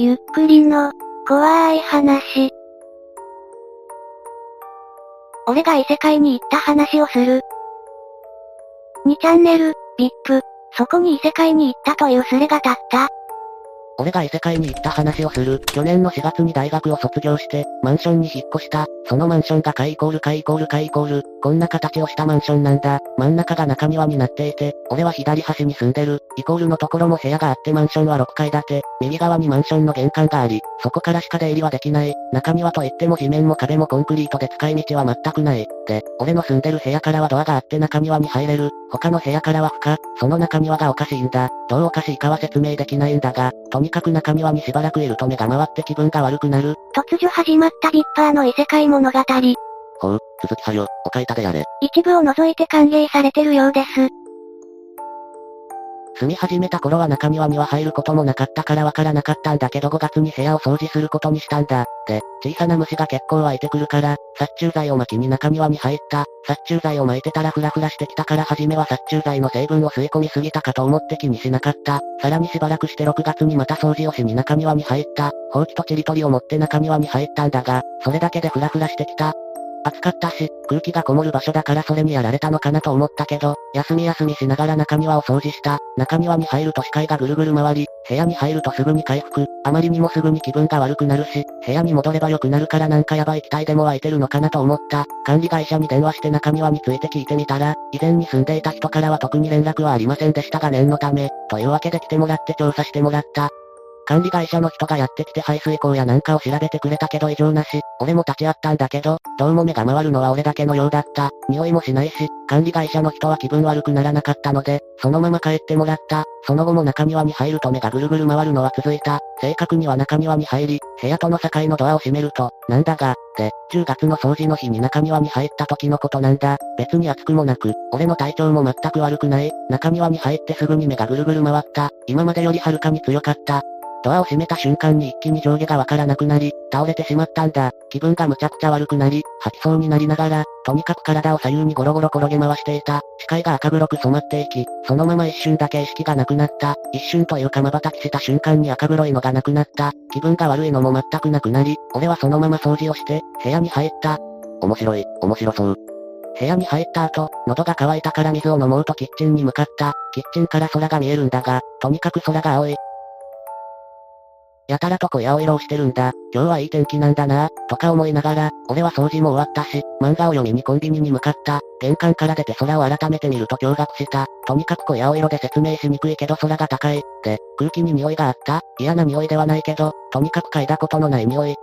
[0.00, 0.92] ゆっくりの、
[1.26, 2.52] 怖い話。
[5.48, 7.40] 俺が異世界に行った話をする。
[9.08, 10.40] 2チャンネル、VIP、
[10.70, 13.08] そこに異世界に行ったというスレが立った。
[13.98, 15.58] 俺が異世界に行った話をする。
[15.66, 18.86] 去年の4月に大学を卒業して、マンションに引っ越した。
[19.06, 21.24] そのマンションが階イコール階イコール階イコール。
[21.42, 22.98] こんな形をしたマンションなんだ。
[23.16, 26.20] 真ん中が中庭になっていて、俺は左端に住んでる。
[26.36, 28.82] イコールのところも部屋があってマンションは6階建て。
[29.00, 32.14] 右側にマンションの玄関があり、そこからしか出入りはできない。
[32.32, 35.66] 中庭といっても地面も壁もコンクリートで使い道は全くない。
[35.86, 38.70] で、俺の住んでる部屋からはドアがあって中庭に入れる。
[38.90, 39.96] 他の部屋からは不可。
[40.18, 41.50] その中庭がおかしいんだ。
[41.68, 46.74] どうおかしいかは説明できないんだが、とにかく中庭にしばらくいると目が回って気分が悪くなる。
[46.96, 49.67] 突如始まったビッパーの異世界物語。
[50.00, 51.64] ほう、続きはよ、お書いたでやれ。
[51.80, 54.08] 一部を除いて歓迎されてるようです。
[56.18, 61.84] 住み始めた頃は中庭には入ることもなかったからわからなかったんだけど5月に部屋を掃除することにしたんだ。
[62.08, 66.24] で、小さな虫が結構湧いてくるから、殺虫剤を巻きに中庭に入った。
[66.44, 72.00] 殺虫剤を巻いてたらフラフラしてきたから初めは殺虫剤の成分を吸い込みすぎたかと思って気にしなかった。
[72.20, 75.30] さらにしばらくして6月にまた掃除をしに中庭に入った。
[75.52, 79.34] ほうきとちりとりを持って中庭に入ったんだが、それだけでフラフラしてきた。
[79.84, 85.78] 暑かったし、空気がこもる場所だからそれにやられたのかなと思ったけど、休み休みしながら中庭を掃除した。
[85.96, 89.46] 中庭に入ると視界がぐるぐる回り、部屋に入るとすぐに回復。
[89.64, 95.06] あまりにもすぐに気分が悪くなるし、部屋に戻れば良くなるからなんかやばい期待でも湧いてるのかなと思った。
[95.24, 103.50] 管理会社に電話して中庭について聞いてみたら、以前に住んでいた人からは特に連絡はありませんでしたが念のため、というわけで来てもらって調査してもらった。
[104.08, 111.28] 管理会社の人がやってきて排水口やなんかを調べてくれたけど異常なし、俺も立ち会ったんだけど、どうも目が回るのは俺だけのようだった。
[111.50, 116.24] 匂いもしないし、管理会社の人は気分悪くならなかったので、そのまま帰ってもらった。
[116.46, 119.20] その後も中庭に入ると目がぐるぐる回るのは続いた。
[119.42, 126.56] 正確には中庭に入り、部屋との境のドアを閉めると、なんだが、で、10月の掃除の日に中庭に入った時のことなんだ。
[126.78, 129.52] 別に暑くもなく、俺の体調も全く悪くない。
[129.68, 131.90] 中庭に入ってすぐに目がぐるぐる回った。
[132.06, 133.62] 今までよりはるかに強かった。
[134.04, 137.72] ドアを閉めた瞬間に一気に上下がわからなくなり、倒れてしまったんだ。
[137.90, 143.00] 気分がむちゃくちゃ悪くなり、吐きそうになりながら、とにかく体を左右にゴロゴロ転げ回していた。
[143.18, 146.76] 視界が赤黒く染まっていき、そのまま一瞬だけ意識がなくなった。
[146.92, 149.92] 一瞬というか瞬きした瞬間に赤黒いのがなくなった。
[150.12, 154.18] 気分が悪いのも全くなくなり、俺はそのまま掃除をして、部屋に入った。
[154.60, 155.76] 面白い、面白そう。
[156.38, 159.94] 部屋に入った後、喉が渇いたから水を飲もうとキッチンに向かった。
[160.12, 162.76] キッチンから空が見えるんだが、とにかく空が青い。
[164.68, 166.12] やたらと濃い青色をしてるんだ。
[166.32, 171.60] 今日はいい天気なんだなとか思いながら、俺は掃除も終わったし、漫画を読みにコンビニに向かった。
[171.80, 174.26] 玄関から出て空を改めて見ると驚愕した。
[174.46, 177.02] とにかく濃い青色で説明しにくいけど空が高い。
[177.24, 181.54] で、空気に匂いがあった嫌な匂いではないけど、とにかく嗅いだことのない匂い。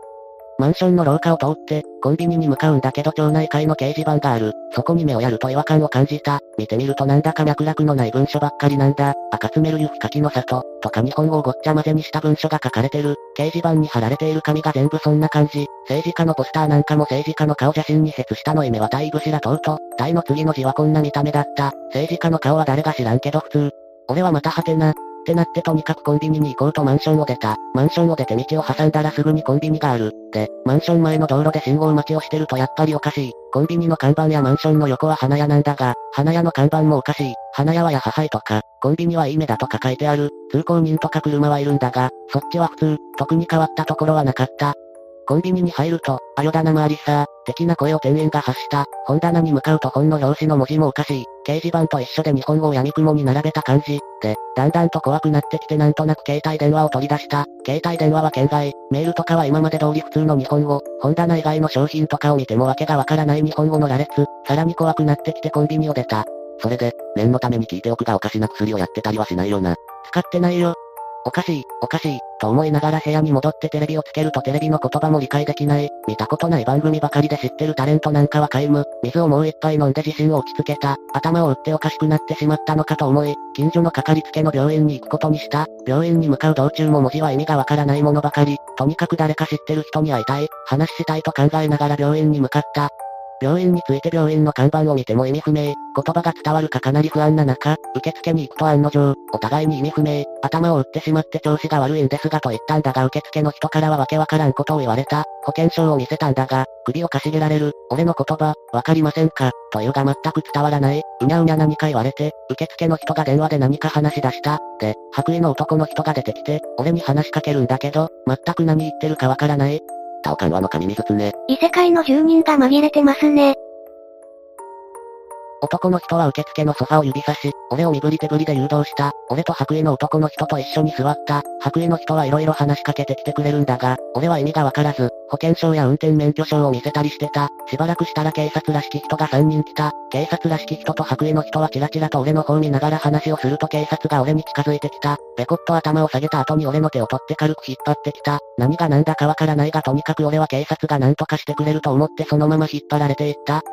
[0.58, 4.54] マンションの廊下を通って、コンビニに向かうんだけど町内会の掲示板がある。
[4.72, 6.40] そこに目をやると違和感を感じた。
[6.58, 9.14] 見てみるとなんだか脈絡のない文書ばっかりなんだ。
[9.32, 13.16] 赤詰める雪かきの里、とか日本語をごっちゃ混ぜにした文書が書かれてる。
[13.38, 15.66] 掲示板に貼られている紙が全部そんな感じ。
[15.90, 19.80] 政治家のポスターなんかも政治家の顔写真にヘツ下の意味は大ブシラ等々。
[19.98, 21.74] 大の次の字はこんな見た目だった。
[21.88, 23.72] 政治家の顔は誰が知らんけど普通。
[24.08, 24.94] 俺はまたはてな、
[25.26, 27.58] ってなってとにかくコンビニに行こうとマンションを出た。
[27.74, 30.12] マンションを出て道を挟んだらすぐにコンビニがある。
[30.32, 33.32] で、マンション前の道路で信号待ちをしてるとやっぱりおかしい。
[33.52, 37.34] コンビニの看板やマンションの横は花屋なんだが、花屋の看板もおかしい。
[37.54, 40.30] 花屋はや母いとか、コンビニはいい目だとか書いてある。
[40.52, 44.76] 通行人とか車はいるんだが、そっちは普通、特に変わったところはなかった。
[45.28, 48.86] コンビニに入ると、あよだな回りさ的な声を店員が発した。
[49.06, 51.26] 本棚に向かうと本の表紙の文字もおかしい。
[51.48, 54.00] 掲示板と一緒で日本語を闇雲に並べた感じ。
[54.22, 57.46] で、だんだんと怖くなってきてなんとなく携帯電話を取り出した。
[57.66, 58.74] 携帯電話は県外。
[58.92, 60.82] メールとかは今まで通り普通の日本語。
[61.00, 64.10] 本棚以外の商品とかを見てもわけがわからない日本語の羅列。
[64.48, 66.26] さらに怖くなってきてコンビニを出た。
[66.60, 69.76] それで、念のために聞いておくがおかしな薬をやってたりはしないよな。
[70.10, 70.74] 使ってないよ。
[71.28, 75.90] おかしい、おかしい、と思いながら部屋に戻ってテレビをつけるとテレビの言葉も理解できない。
[76.08, 78.86] 見たことない番組ばかりで知ってるタレントなんかは皆無。
[79.04, 80.98] 水をもう一杯飲んで自信を落ち着けた。
[81.14, 85.66] 頭を打っておかしくなってしまったのかと思い、近所のかかりつけの病院に行くことにした。
[85.88, 88.58] 病院に向かう道中も文字は意味がわからないものばかり。
[88.78, 90.48] とにかく誰か知ってる人に会いたい。
[90.68, 92.90] 話したいと考えながら病院に向かった。
[93.42, 109.52] 病院について病院の看板を見ても意味不明、言葉が伝わるかかなり不安な中、受付に行くと案の定、お互いに意味不明、頭を打ってしまって調子が悪いんですがと言ったんだが受付の人からはわけわからんことを言われた、保険証を見せたんだが、首をかしげられる、俺の言葉、わかりませんか？
[109.72, 114.60] というが全く伝わらない、うにゃうにゃ何か言われて、受付の人が電話で何か話し出した。
[114.80, 119.82] で、白衣の男の人が出てきて、俺に話しかけるんだけど、全く何言ってるかわからない。
[120.26, 121.34] タオカンワの神水ね。
[121.48, 123.54] 異世界の住人が紛れてますね。
[125.66, 129.14] 男の人は受付のソファを指さし、俺を身振り手振りで誘導した。
[129.30, 131.42] 俺と白衣の男の人と一緒に座った。
[131.60, 137.50] 白衣の人は色々話しかけてきてくれるんだが、俺は意味がわからず、保険証や運転免許証を見せたりしてた。
[137.68, 139.92] しばらくしたら警察らしき人が3人来た。
[140.12, 145.18] 警察らしき人と白衣の人はチラチラと俺の方見ながら話をすると警察が俺に近づいてきた。
[145.36, 148.38] ペコッと頭を下げた後に俺の手を取って軽く引っ張ってきた。
[148.60, 153.64] 何が何だかわからないがとにかく俺は警察が何とかしてくれると思ってそのまま引っ張られていった。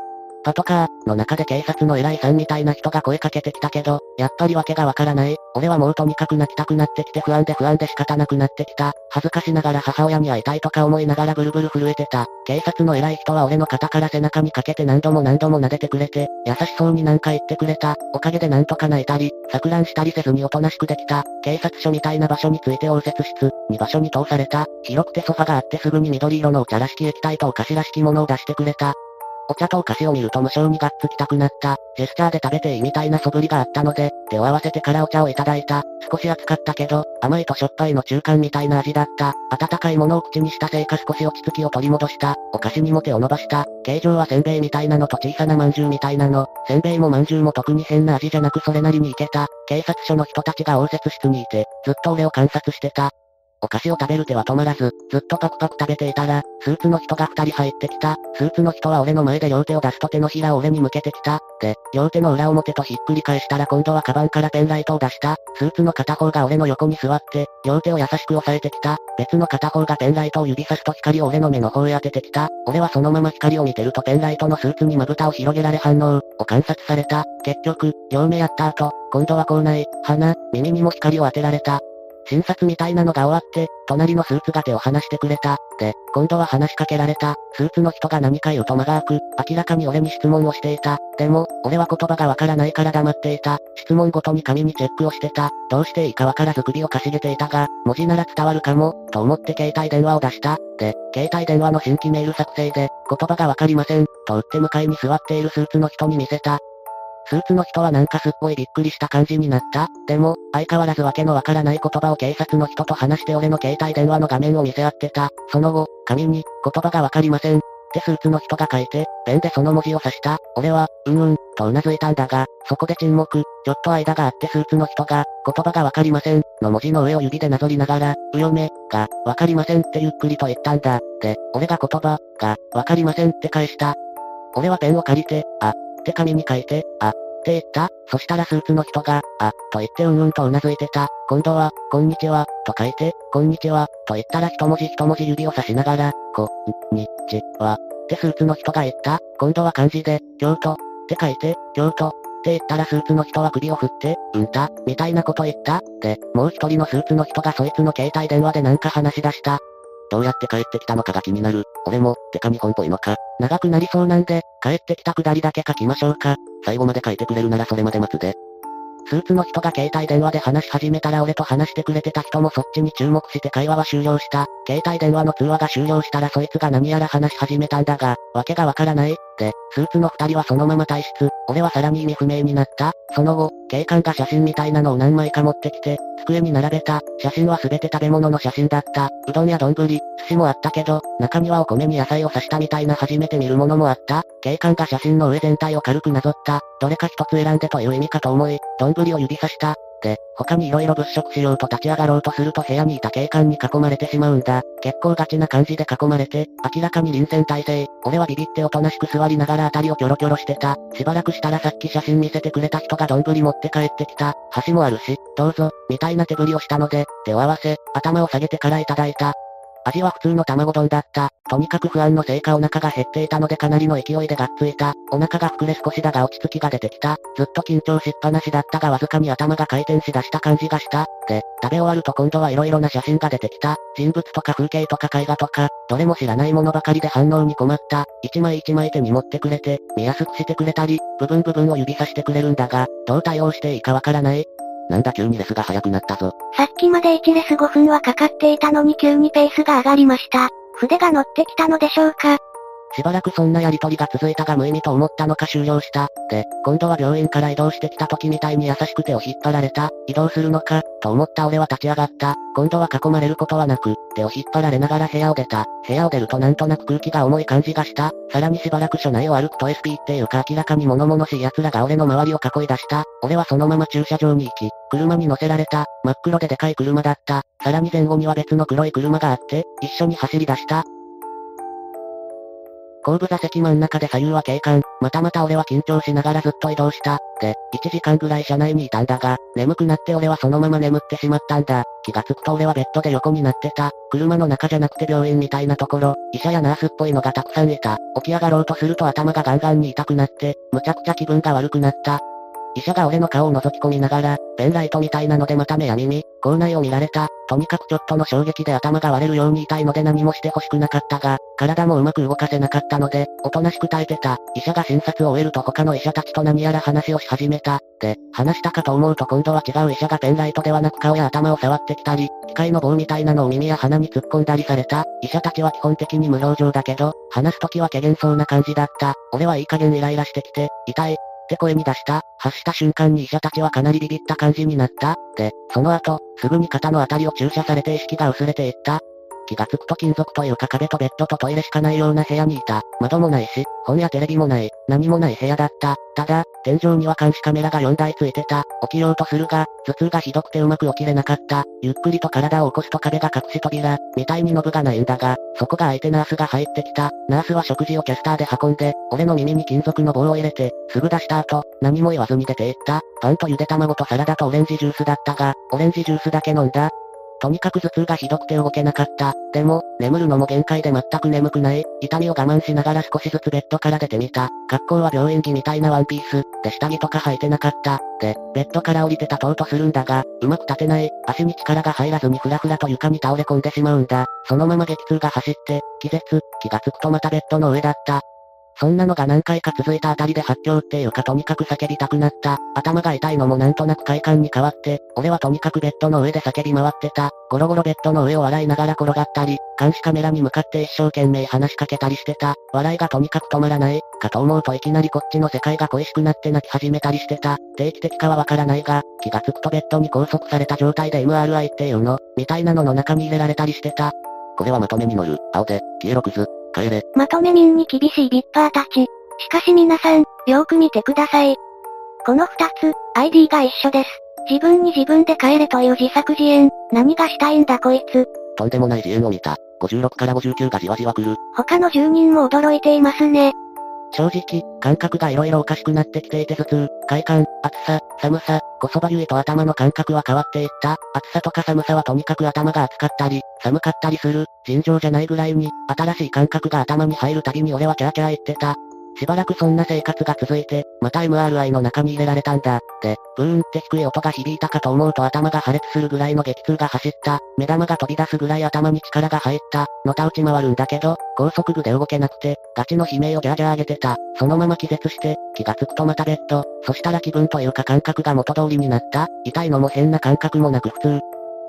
[0.45, 5.37] パトカーの中で警察の偉いさんみたいな人が声かけてきたけど、やっぱり訳がわからない。
[5.55, 8.93] 俺はもうとにかく泣きたくなってきて不安で不安で仕方なくなってきた。
[9.11, 12.27] 恥ずかしながら母親に会いたいとか思いながらブルブル震えてた。
[12.47, 17.95] 警察の偉い人は俺の肩から背中にかけて何度も何度も撫でてくれて、優しそうになんか言ってくれた。
[18.13, 21.25] おかげでなんとか泣いたり、錯乱したりせずにおとなしくできた。
[21.45, 24.67] 警察署みたいな場所について応接室に場所に通された。
[24.83, 28.95] 広くてソファがあってすぐに緑色のお茶らしき液体とお菓子らしきものを出してくれた。
[29.53, 31.77] お茶とお菓子を見ると無性にがっつきたくなった。
[31.95, 35.83] ジェスチャーで食べていいみたいな素振りがあったので、手を合わせてからお茶をいただいた。
[36.11, 39.35] 少し熱かったけど、甘いとしょっぱいの中間みたいな味だった。
[39.51, 42.35] 温かいものを口にしたせいか少し落ち着きを取り戻した。
[42.55, 43.67] お菓子にも手を伸ばした。
[43.85, 46.47] 形状はせんべいみたいなのと小さな饅頭みたいなの。
[46.67, 49.49] せんべいも饅頭も特に変な味じゃなくそれなりにいけた。
[49.69, 53.11] 警察署の人たちが応接室にいて、ずっと俺を観察してた。
[53.65, 58.17] お菓子を食べる手は止まらず、ずっとパクパク食べていたら、スーツの人が二人入ってきた。
[58.35, 61.39] スーツの人は俺の前で両手を出すと手のひらを俺に向けてきた。
[61.61, 65.37] で、両手の裏表とひっくり返したら今度はカバンからペンライトを出した。
[65.55, 68.99] スーツの片方が俺の横に座って、両手を優しく押さえてきた。
[69.17, 72.49] 別の片方がペンライトを指さすと光を俺の目の方へ当ててきた。
[72.67, 77.25] 俺はそのまま光を見てるとペンライトのスーツにまぶたを広げられ反応を観察された。
[77.45, 81.81] 結局、両目やった後、今度は口内、鼻、耳にも光を当てられた。
[82.27, 85.59] 診察みたいなのが終わって、隣のスーツが手を離してくれた。
[85.79, 87.35] で、今度は話しかけられた。
[87.55, 89.21] スーツの人が何か言うと間が空く。
[89.51, 90.99] 明らかに俺に質問をしていた。
[91.19, 93.59] でも、俺は言葉がわからないから黙っていた。
[93.77, 95.51] 質問ごとに紙にチェックをしてた。
[95.71, 100.59] どうしていいかわからず首をかしげていたが、文字なら伝わるかも、と思って携帯電話を出した。
[100.79, 106.59] で、携帯電話の新規メール作成で、言葉がわかりません、と打って向かいに座っているスーツの人に見せた。
[107.27, 109.89] スーツの人はなんかすっごいびっくりした感じになった。
[110.07, 115.31] でも、相変わらずわけのわからない言葉を警察の人と話して俺の携帯電話の画面を見せ合ってた。
[115.49, 117.59] その後、紙に、言葉がわかりません。
[117.59, 117.61] っ
[117.93, 120.39] てスーツの人が書いて、ペンでその文字を指した。
[120.57, 131.01] 俺は、うんうん、と頷いたんだが、そこで沈黙、ちょっと間があってスーツの人が、言葉がわかりません、の文字の上を指でなぞりながら、うよめ、が、わかりませんってゆっくりと言ったんだ。
[131.21, 133.95] で、俺が言葉、が、わかりませんって返した。
[134.55, 135.73] 俺はペンを借りて、あ、
[136.03, 137.13] って紙に書いて、あ、っ
[137.45, 141.09] て言ったそしたらスーツの人が、あ、と言ってうんうんと頷いてた。
[141.29, 146.49] 今度は、こんにちは、と書いて、こんにちは、と言ったら一文字一文字指を指しながら、こ、
[146.93, 149.19] に、ち、は、ってスーツの人が言った。
[149.39, 150.77] 今度は漢字で、京都、っ
[151.09, 152.13] て書いて、京都、っ
[152.45, 155.81] て言ったらスーツの人は首を振って、うんた、みたいなこと言った。
[156.01, 159.59] で、もう一人のスーツの人がそいつの携帯電話でなんか話し出した。
[160.13, 161.65] どうやって帰ってきたのかが気になる。
[161.87, 163.17] 俺も、てか日本っぽいのか。
[163.41, 166.37] 長くなりそうなんで、帰ってきたくだりだけ書きましょうか。
[166.67, 168.35] 最後まで書いてくれるならそれまで待つで。
[169.07, 174.47] スーツの人が携帯電話で話し始めたら俺と話してくれてた人もそっちに注目して会話は終了した。
[174.67, 179.17] 携帯電話の通話が終了したらそいつが何やら話し始めたんだが、わけがわからない。
[179.39, 181.29] で、スーツの二人はそのまま退出。
[181.49, 182.93] 俺はさらに意味不明になった。
[183.15, 187.01] その後、警官が写真みたいなのを何枚か持ってきて、机に並べた。
[187.19, 189.11] 写真はすべて食べ物の写真だった。
[189.29, 194.23] うどんや丼、寿司もあったけど、中にはお米に野菜を刺したみたいな初めて見るものもあった。
[194.41, 196.61] 警官が写真の上全体を軽くなぞった。
[196.81, 199.75] どれか一つ選んでという意味かと思い、丼を指さした。
[200.03, 204.63] で、他に色々物色しようと立ち上がろうとすると部屋にいた警官に囲まれてしまうんだ。
[204.83, 207.87] 結構ガチな感じで囲まれて、明らかに臨戦態勢。
[208.05, 210.77] 俺はビビっておとなしく座りながら辺りをキョロキョロしてた。
[210.95, 214.35] しばらくしたらさっき写真見せてくれた人が丼持って帰ってきた。
[214.51, 219.35] 箸もあるし、どうぞ、みたいな手振りをしたので、手を合わせ、頭を下げてからいただいた。
[219.85, 221.31] 味は普通の卵丼だった。
[221.51, 224.95] とにかく不安のせいかお腹が減っていたのでかなりの勢いでがっついた。
[225.11, 227.17] お腹が膨れ少しだが落ち着きが出てきた。
[227.37, 231.07] ずっと緊張しっぱなしだったがわずかに頭が回転しだした感じがした。
[231.29, 233.77] で、食べ終わると今度はいろいろな写真が出てきた。
[233.97, 238.07] 人物とか風景とか絵画とか、どれも知らないものばかりで反応に困った。
[238.23, 244.47] 一枚一枚手に持ってくれて、見やすくしてくれたり、部分部分を指さしてくれるんだが、どう対応していいかわからない。
[244.89, 246.33] なんだ急にレスが速くなったぞ。
[246.57, 250.49] さっきまで1レス5分はかかっていたのに急にペースが上がりました。
[250.75, 252.39] 筆が乗ってきたのでしょうか
[252.95, 256.09] しばらくそんなやりとりが続いたが無意味と思ったのか終了した。
[256.31, 259.91] で、今度は病院から移動してきた時みたいに優しく手を引っ張られた。
[260.07, 262.37] 移動するのか、と思った俺は立ち上がった。
[262.55, 265.65] 今度は囲まれることはなく、手を引っ張られながら部屋を出た。
[265.87, 268.11] 部屋を出るとなんとなく空気が重い感じがした。
[268.31, 273.05] さらにしばらく署内を歩くと SP っていうか明らかに物々しい奴らが俺の周りを囲い出した。
[273.23, 275.87] 俺はそのまま駐車場に行き、車に乗せられた。
[276.05, 277.43] 真っ黒ででかい車だった。
[277.63, 280.85] さらに前後には別の黒い車があって、一緒に走り出した。
[283.05, 284.83] 後部座席真ん中で左右は警官。
[285.01, 287.19] またまた俺は緊張しながらずっと移動した。
[287.41, 291.83] で、1時間ぐらい車内にいたんだが、眠くなって俺はそのまま眠ってしまったんだ。
[292.05, 293.91] 気がつくと俺はベッドで横になってた。
[294.11, 297.99] 車の中じゃなくて病院みたいなところ、医者やナースっぽいのがたくさんいた。
[298.17, 302.21] 起き上がろうとすると頭がガンガンに痛くなって、むちゃくちゃ気分が悪くなった。
[302.75, 307.29] 医者が俺の顔を覗き込みながら、ペンライトみたいなのでまた目や耳、口内を見られた。
[307.49, 314.39] とにかくちょっとの衝撃で頭が割れるように痛いので何もしてほしくなかったが、体もうまく動かせなかったので、おとなしく耐えてた。
[314.55, 317.81] 医者が診察を終えると他の医者たちと何やら話をし始めた。
[318.01, 325.05] で、話したかと思うと今度は違う医者がペンライトではなく顔や頭を触ってきたり、機械の棒みたいなのを耳や鼻に突っ込んだりされた。
[325.23, 329.15] 医者たちは基本的に無表情だけど、話すときは怪げそうな感じだった。
[329.33, 331.17] 俺はいい加減イライラしてきて、痛い、
[331.53, 332.23] って声に出した。
[332.39, 335.17] 発した瞬間に医者たちはかなりビビった感じになった。
[335.37, 339.01] で、その後、すぐに肩のあたりを注射されて意識が薄れていった。
[339.53, 342.83] 気がつくと金属というか壁とベッドとトイレしかないような部屋にいた。
[343.01, 345.97] 窓もないし、本やテレビもない、何もない部屋だった。
[346.15, 348.65] ただ、天井には監視カメラが4台ついてた。
[348.83, 351.65] 起きようとするが、頭痛がひどくてうまく起きれなかった。
[351.83, 357.11] ゆっくりと体を起こすと壁が隠し扉、みたいにノブがないんだが、そこが相手ナースが入ってきた。
[357.29, 363.01] ナースは食事をキャスターで運んで、俺の耳に金属の棒を入れて、すぐ出した後、何も言わずに出て行った。
[363.21, 366.91] パンとゆで卵とサラダとオレンジジュースだったが、オレンジジュースだけ飲んだ。
[367.43, 369.35] とにかく頭痛がひどくて動けなかった。
[369.53, 371.83] でも、眠るのも限界で全く眠くない。
[372.01, 374.49] 痛みを我慢しながら少しずつベッドから出てみた。
[374.69, 376.45] 格好は病院着みたいなワンピース。
[376.63, 377.99] で下着とか履いてなかった。
[378.21, 381.11] で、ベッドから降りて立とうとするんだが、うまく立てない。
[381.27, 384.27] 足に力が入らずにふらふらと床に倒れ込んでしまうんだ。
[384.47, 386.23] そのまま激痛が走って、気絶、
[386.61, 388.21] 気がつくとまたベッドの上だった。
[388.83, 392.59] そんなのが何回か続いたあたりで発狂っていうかとにかく叫びたくなった。
[392.75, 397.31] 頭が痛いのもなんとなく快感に変わって、俺はとにかくベッドの上で叫び回ってた。
[397.49, 402.57] ゴロゴロベッドの上を笑いながら転がったり、監視カメラに向かって一生懸命話しかけたりしてた。
[402.73, 404.01] 笑いがとにかく止まらない。
[404.21, 407.59] かと思うといきなりこっちの世界が恋しくなって泣き始めたりしてた。
[407.77, 414.11] 定期的かはわからないが、気がつくとベッドに拘束された状態で MRI っていうの、みたいなのの中に入れられたりしてた。
[414.57, 415.39] これはまとめに乗る。
[415.53, 417.03] 青手、消えろクズ、帰れ。
[417.15, 419.07] まとめ民に厳しいビッパーたち。
[419.39, 421.57] しかし皆さん、よーく見てください。
[422.25, 424.11] この二つ、ID が一緒です。
[424.51, 428.27] 自分に自分で帰れという自作自演、何がしたいんだこいつ。
[428.57, 429.57] とんでもない自演を見た。
[429.81, 431.37] 56から59がじわじわ来る。
[431.57, 433.53] 他の住人も驚いていますね。
[434.15, 440.97] 正直、感覚が色々おかしくなってきていて頭痛、快感、暑さ、寒さ、こそばゆいと頭の感覚は変わっていった。
[441.15, 444.47] 暑さとか寒さはとにかく頭が熱かったり、寒かったりする。
[444.67, 448.75] 尋常じゃないぐらいに、新しい感覚が頭に入るたびに俺はキャーキャー言ってた。
[449.19, 452.81] しばらくそんな生活が続いて、また MRI の中に入れられたんだ。
[453.03, 457.41] で、ブーンって低い音が響いたかと思うと頭が破裂するぐらいの激痛が走った。
[457.59, 459.87] 目玉が飛び出すぐらい頭に力が入った。
[460.07, 464.17] のた打ち回るんだけど、高速具で動けなくて、ガチの悲鳴をギャーギャー上げてた。
[464.39, 466.65] そのまま気絶して、気がつくとまたベッド。
[466.85, 469.27] そしたら気分というか感覚が元通りになった。
[469.45, 471.21] 痛いのも変な感覚もなく普通。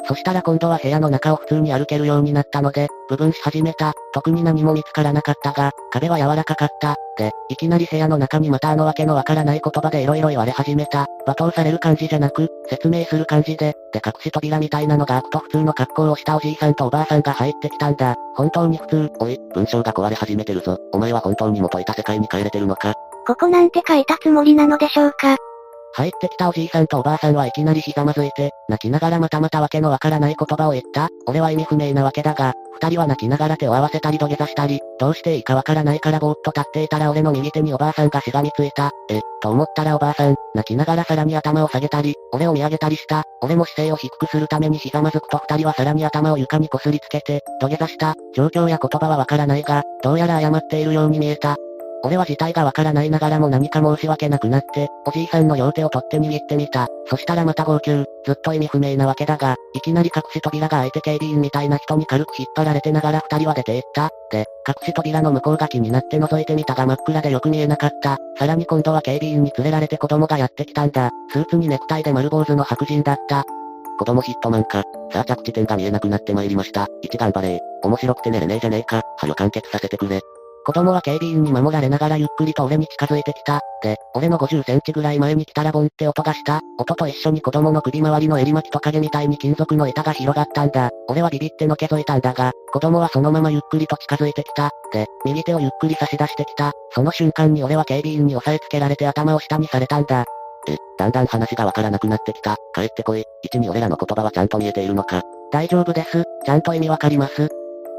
[0.05, 3.93] そしたら今度は部屋の中を普通に歩けるようになったので、部分し始めた。
[4.13, 6.95] 特に何も見つからなかったが、壁は柔らかかった。
[7.17, 11.05] で、いきなり部屋の中にまたあのわけのわからない言葉で色々言われ始めた。
[11.25, 18.15] 罵倒される感じじゃなく、説明する感じで、で隠し扉みたいなのが開くと普通の格好をしたおじいさんとおばあさんが入ってきたんだ。
[18.35, 19.11] 本当に普通。
[19.19, 20.77] おい、文章が壊れ始めてるぞ。
[20.91, 22.93] お前は本当に元いた世界に帰れてるのか
[23.25, 25.37] ここなんて書いたつもりなのでしょうか
[25.95, 31.09] 入ってきたおじいさんとおばあさんはいきなりひざまずいて、泣きながらまたまたわけのわからない言葉を言った。
[31.27, 38.89] 俺は意味不明なわけだが、二人は泣きながら手を合わせたり土下座したり、どうしていいかわからないからぼーっと立っていたら俺の右手におばあさんがしがみついた。
[39.09, 43.23] え、と思ったらおばあさん、泣きながらさらに頭を下げたり、俺を見上げたりした。
[43.41, 48.15] 俺も姿勢を低くするためにひざまずくと二人はさらに頭を床にこすりつけて、土下座した。
[48.35, 51.55] 状況や言葉はわからないが、どうやら謝っているように見えた。
[52.05, 56.87] 俺は事態がわからないながらも何か申し訳なくなって、おじいさんの両手を取って握ってみた。
[57.07, 58.05] そしたらまた号泣。
[58.25, 64.09] ずっと意味不明なわけだが、いきなり隠し扉が開いて警備員みたいな人に軽く引っ張られてながら二人は出て行った。
[64.31, 68.17] で、隠し扉の向こうが気になって覗いてみたが真っ暗でよく見えなかった。
[68.37, 71.09] さらに今度は警備員に連れられて子供がやってきたんだ。
[71.31, 73.45] スーツにネクタイで丸坊主の白人だった。
[73.97, 74.83] 子供ヒットマンか。
[75.11, 76.87] さあ着地点が見えなくなってまいりました。
[77.01, 79.03] 一頑張れ面白くて寝れねえじゃねえか。
[79.17, 80.19] はよ完結させてくれ。
[80.65, 83.59] 子供は警備員に守られながらゆっくりと俺に近づいてきた。
[83.81, 86.61] で、俺の50センチぐらい前に来たらボンって音がした。
[86.79, 90.89] 音と一緒に子供の首周りの襟巻きトカゲみたいに金属の板が広がったんだ。
[91.09, 94.69] 俺はビビってのけぞいたんだが、子供はそのままゆっくりと近づいてきた。
[94.93, 96.71] で、右手をゆっくり差し出してきた。
[96.91, 100.25] その瞬間に俺は警備員に押さえつけられて頭を下にされたんだ。
[100.69, 102.55] え、だんだん話がわからなくなってきた。
[102.73, 103.25] 帰ってこい。
[103.41, 105.23] 一に俺らの言葉はちゃんと見えているのか。
[105.51, 106.23] 大丈夫です。
[106.45, 107.49] ちゃんと意味わかります。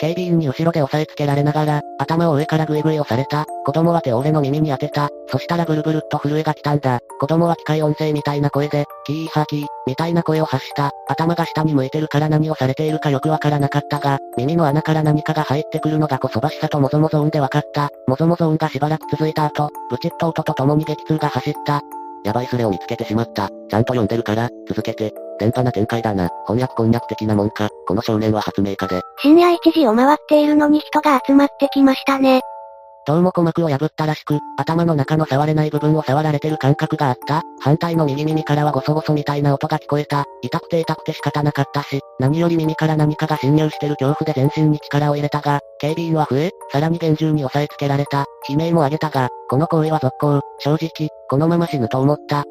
[0.05, 3.47] 警備員に後ろで押さえつけられながら、頭を上からグイグイ押された。
[3.65, 5.09] 子供は手を俺の耳に当てた。
[5.29, 7.01] そしたらブルブルっと震えが来たんだ。
[7.19, 10.91] 子供は機械音声みたいな声で、キーハーキー、みたいな声を発した。
[11.09, 17.89] 頭が下に向いてるから何をされているかよくわからなかったが、耳の穴から何かが入ってくるのがこそばしさともぞもぞ音でわかった。
[18.07, 21.81] もぞもぞ音がしばらく続いた後、ブチッと音と共に激痛が走った。
[22.27, 23.49] やばいスレを見つけてしまった。
[23.71, 25.15] ちゃんと読んでるから、続けて。
[25.39, 26.29] 電波な展開だな。
[26.47, 27.69] 翻訳こんにゃく的なもんか。
[27.87, 29.01] この少年は発明家で。
[29.19, 32.41] 深夜1時を回っているのに人が集まってきましたね。
[33.07, 37.43] どうも鼓膜を破ったらしく、頭の中の触れない部分を触られてる感覚があった。
[37.61, 40.25] 反対の右耳からはゴソゴソみたいな音が聞こえた。
[40.41, 48.25] 痛くて痛くて仕方なかったし、何より耳から何かが侵入してる恐怖で全身に力を入れたが、警備員は増え、さらに厳重に押さえつけられた。
[48.49, 50.41] 悲鳴も上げたが、この行為は続行。
[50.61, 52.45] 正直、このまま死ぬと思った。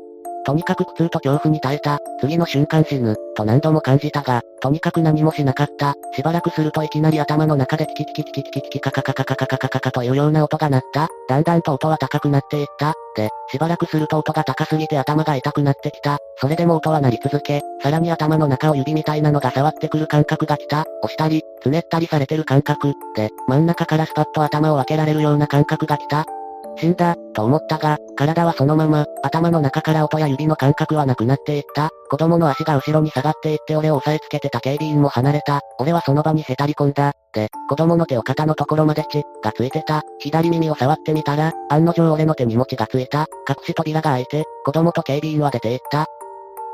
[0.46, 2.00] とにかく苦痛と恐怖に耐えた。
[2.20, 5.96] 次の瞬間死ぬ、と何度も感じたが、とにかく何もしなかった。
[6.16, 11.10] しばらくするといきなり頭の中でキキキキキキキキキカカカカカカカカカカというような音が鳴った。
[11.28, 12.94] だんだんと音は高くなっていった。
[13.16, 16.18] で、しばらくすると音が高すぎて頭が痛くなってきた。
[16.38, 20.86] それでも音は鳴り続け、さらに頭の中を指みたいなのが触ってくる感覚が来た。
[21.04, 22.94] 押したり、つねったりされてる感覚。
[23.16, 26.26] で、真ん中からスパッと頭を分けられるような感覚が来た。
[26.78, 31.90] 死んだ、と思ったが、体はそのまま、頭の中から音や指の感覚はなくなっていった。
[32.10, 35.62] 子供の足が後ろに下がっていって俺を押さえつけてた警備員も離れた。
[35.80, 37.14] 俺はその場にへたり込んだ。
[37.34, 40.04] で、子供の手を肩のところまで血、がついてた。
[40.20, 43.28] 左耳を触ってみたら、案の定俺の手に餅がついた。
[43.48, 46.08] 隠し扉が開いて、子供と警備員は出て行った。